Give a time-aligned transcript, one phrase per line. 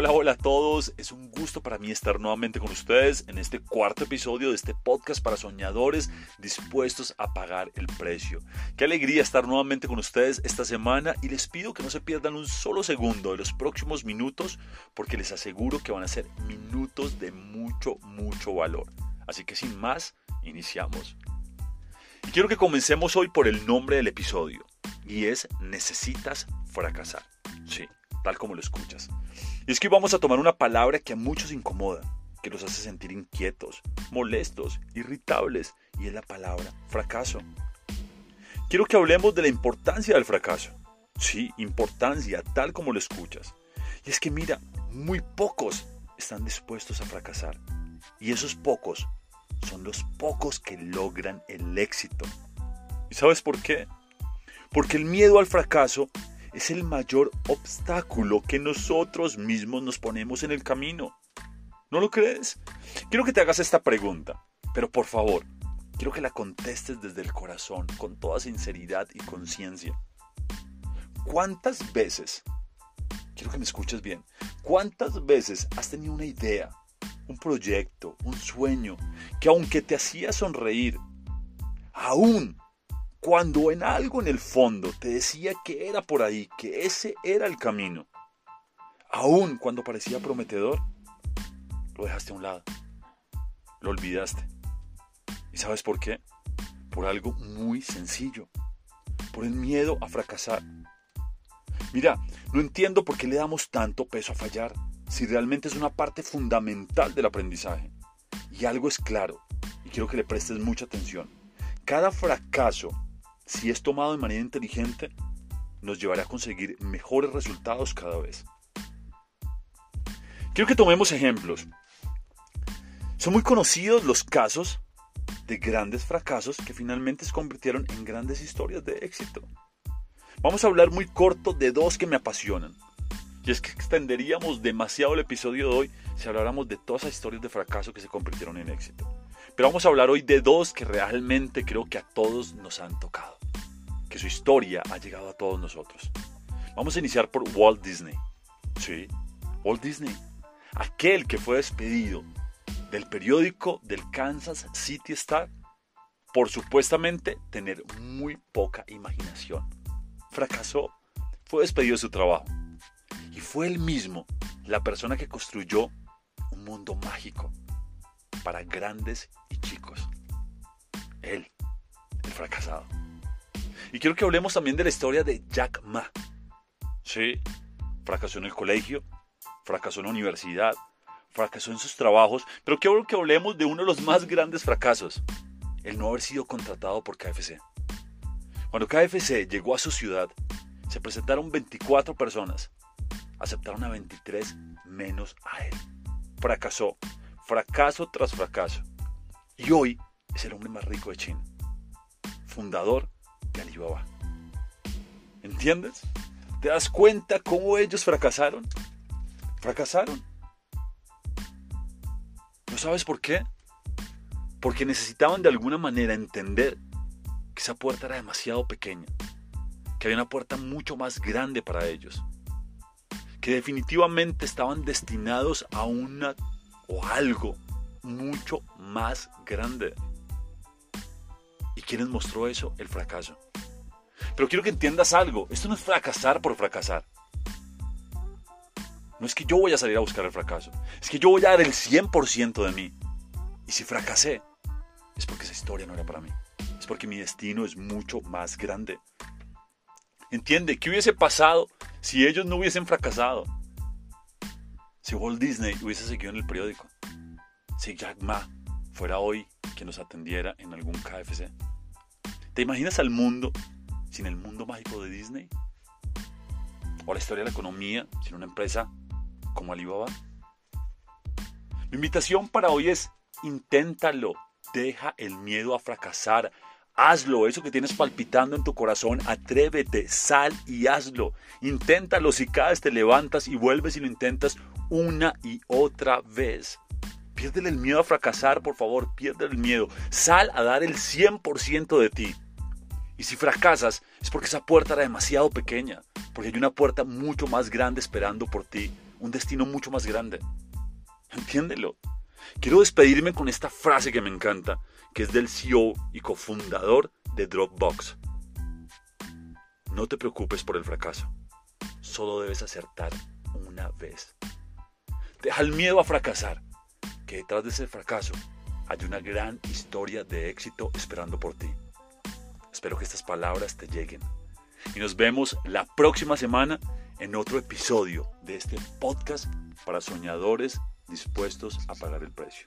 [0.00, 0.94] Hola, hola a todos.
[0.96, 4.72] Es un gusto para mí estar nuevamente con ustedes en este cuarto episodio de este
[4.72, 8.38] podcast para soñadores dispuestos a pagar el precio.
[8.76, 12.36] Qué alegría estar nuevamente con ustedes esta semana y les pido que no se pierdan
[12.36, 14.60] un solo segundo de los próximos minutos
[14.94, 18.92] porque les aseguro que van a ser minutos de mucho, mucho valor.
[19.26, 21.16] Así que sin más, iniciamos.
[22.22, 24.64] Y quiero que comencemos hoy por el nombre del episodio
[25.04, 27.24] y es Necesitas fracasar.
[27.66, 27.88] Sí,
[28.24, 29.08] tal como lo escuchas.
[29.66, 32.00] Y es que vamos a tomar una palabra que a muchos incomoda,
[32.42, 37.40] que los hace sentir inquietos, molestos, irritables, y es la palabra fracaso.
[38.68, 40.70] Quiero que hablemos de la importancia del fracaso.
[41.18, 43.54] Sí, importancia, tal como lo escuchas.
[44.04, 47.58] Y es que mira, muy pocos están dispuestos a fracasar.
[48.20, 49.06] Y esos pocos
[49.68, 52.24] son los pocos que logran el éxito.
[53.10, 53.88] ¿Y sabes por qué?
[54.70, 56.08] Porque el miedo al fracaso
[56.58, 61.16] es el mayor obstáculo que nosotros mismos nos ponemos en el camino.
[61.88, 62.58] ¿No lo crees?
[63.10, 64.44] Quiero que te hagas esta pregunta,
[64.74, 65.46] pero por favor,
[65.96, 69.96] quiero que la contestes desde el corazón, con toda sinceridad y conciencia.
[71.24, 72.42] ¿Cuántas veces,
[73.36, 74.24] quiero que me escuches bien,
[74.62, 76.70] cuántas veces has tenido una idea,
[77.28, 78.96] un proyecto, un sueño,
[79.40, 80.98] que aunque te hacía sonreír,
[81.92, 82.58] aún
[83.28, 87.46] cuando en algo en el fondo te decía que era por ahí, que ese era
[87.46, 88.06] el camino,
[89.10, 90.80] aun cuando parecía prometedor,
[91.94, 92.62] lo dejaste a un lado,
[93.82, 94.48] lo olvidaste.
[95.52, 96.22] ¿Y sabes por qué?
[96.90, 98.48] Por algo muy sencillo,
[99.30, 100.62] por el miedo a fracasar.
[101.92, 102.16] Mira,
[102.54, 104.72] no entiendo por qué le damos tanto peso a fallar,
[105.06, 107.92] si realmente es una parte fundamental del aprendizaje.
[108.50, 109.42] Y algo es claro,
[109.84, 111.28] y quiero que le prestes mucha atención.
[111.84, 112.88] Cada fracaso
[113.48, 115.10] si es tomado de manera inteligente,
[115.80, 118.44] nos llevará a conseguir mejores resultados cada vez.
[120.52, 121.66] Quiero que tomemos ejemplos.
[123.16, 124.80] Son muy conocidos los casos
[125.46, 129.42] de grandes fracasos que finalmente se convirtieron en grandes historias de éxito.
[130.42, 132.74] Vamos a hablar muy corto de dos que me apasionan.
[133.44, 137.40] Y es que extenderíamos demasiado el episodio de hoy si habláramos de todas las historias
[137.40, 139.17] de fracaso que se convirtieron en éxito.
[139.58, 142.96] Pero vamos a hablar hoy de dos que realmente creo que a todos nos han
[143.00, 143.36] tocado
[144.08, 146.12] que su historia ha llegado a todos nosotros.
[146.76, 148.14] Vamos a iniciar por Walt Disney.
[148.78, 149.08] Sí,
[149.64, 150.16] Walt Disney.
[150.76, 152.22] Aquel que fue despedido
[152.92, 155.50] del periódico del Kansas City Star
[156.32, 159.68] por supuestamente tener muy poca imaginación.
[160.30, 160.88] Fracasó,
[161.46, 162.44] fue despedido de su trabajo.
[163.32, 164.24] Y fue él mismo
[164.66, 165.88] la persona que construyó
[166.52, 167.50] un mundo mágico
[168.42, 170.08] para grandes y chicos.
[171.22, 171.50] Él,
[172.24, 172.86] el fracasado.
[173.92, 176.10] Y quiero que hablemos también de la historia de Jack Ma.
[177.02, 177.40] Sí,
[178.04, 179.02] fracasó en el colegio,
[179.64, 180.74] fracasó en la universidad,
[181.30, 185.22] fracasó en sus trabajos, pero quiero que hablemos de uno de los más grandes fracasos,
[185.84, 187.58] el no haber sido contratado por KFC.
[188.70, 190.28] Cuando KFC llegó a su ciudad,
[190.88, 192.70] se presentaron 24 personas,
[193.38, 195.74] aceptaron a 23 menos a él.
[196.40, 196.98] Fracasó,
[197.48, 198.82] fracaso tras fracaso.
[199.56, 199.98] Y hoy
[200.34, 201.42] es el hombre más rico de China,
[202.46, 203.08] fundador
[203.60, 204.04] Alibaba.
[205.42, 206.02] ¿Entiendes?
[206.60, 208.66] ¿Te das cuenta cómo ellos fracasaron?
[209.60, 210.22] Fracasaron.
[212.70, 213.42] ¿No sabes por qué?
[214.60, 216.78] Porque necesitaban de alguna manera entender
[217.54, 219.06] que esa puerta era demasiado pequeña,
[219.98, 222.22] que había una puerta mucho más grande para ellos,
[223.40, 226.36] que definitivamente estaban destinados a una
[226.88, 227.54] o algo
[228.02, 229.94] mucho más grande.
[231.76, 232.74] ¿Y quién les mostró eso?
[232.78, 233.38] El fracaso.
[234.34, 235.46] Pero quiero que entiendas algo.
[235.50, 237.04] Esto no es fracasar por fracasar.
[239.20, 240.70] No es que yo voy a salir a buscar el fracaso.
[241.00, 242.94] Es que yo voy a dar el 100% de mí.
[243.66, 244.42] Y si fracasé,
[245.16, 246.30] es porque esa historia no era para mí.
[246.78, 248.98] Es porque mi destino es mucho más grande.
[250.30, 251.68] Entiende, ¿qué hubiese pasado
[252.00, 253.44] si ellos no hubiesen fracasado?
[255.08, 256.86] Si Walt Disney hubiese seguido en el periódico.
[257.78, 258.46] Si Jack Ma
[258.92, 261.50] fuera hoy quien nos atendiera en algún KFC.
[262.52, 263.50] ¿Te imaginas al mundo
[264.10, 265.48] sin el mundo mágico de Disney?
[267.06, 268.92] ¿O la historia de la economía sin una empresa
[269.54, 270.04] como Alibaba?
[271.90, 273.10] Mi invitación para hoy es
[273.42, 274.34] inténtalo,
[274.74, 276.52] deja el miedo a fracasar,
[276.92, 281.32] hazlo, eso que tienes palpitando en tu corazón, atrévete, sal y hazlo.
[281.62, 284.58] Inténtalo si cada te levantas y vuelves y lo intentas
[284.90, 286.78] una y otra vez.
[287.34, 289.88] Piérdele el miedo a fracasar, por favor, piérdele el miedo.
[290.10, 292.34] Sal a dar el 100% de ti.
[293.16, 296.02] Y si fracasas es porque esa puerta era demasiado pequeña,
[296.32, 300.40] porque hay una puerta mucho más grande esperando por ti un destino mucho más grande.
[301.30, 301.96] Entiéndelo.
[302.60, 304.80] Quiero despedirme con esta frase que me encanta,
[305.14, 308.16] que es del CEO y cofundador de Dropbox.
[309.92, 311.30] No te preocupes por el fracaso,
[312.00, 313.12] solo debes acertar
[313.54, 314.37] una vez.
[315.42, 316.62] Deja el miedo a fracasar,
[317.26, 318.32] que detrás de ese fracaso
[318.88, 321.70] hay una gran historia de éxito esperando por ti.
[322.72, 324.20] Espero que estas palabras te lleguen.
[324.94, 326.80] Y nos vemos la próxima semana
[327.20, 329.46] en otro episodio de este podcast
[329.84, 332.66] para soñadores dispuestos a pagar el precio.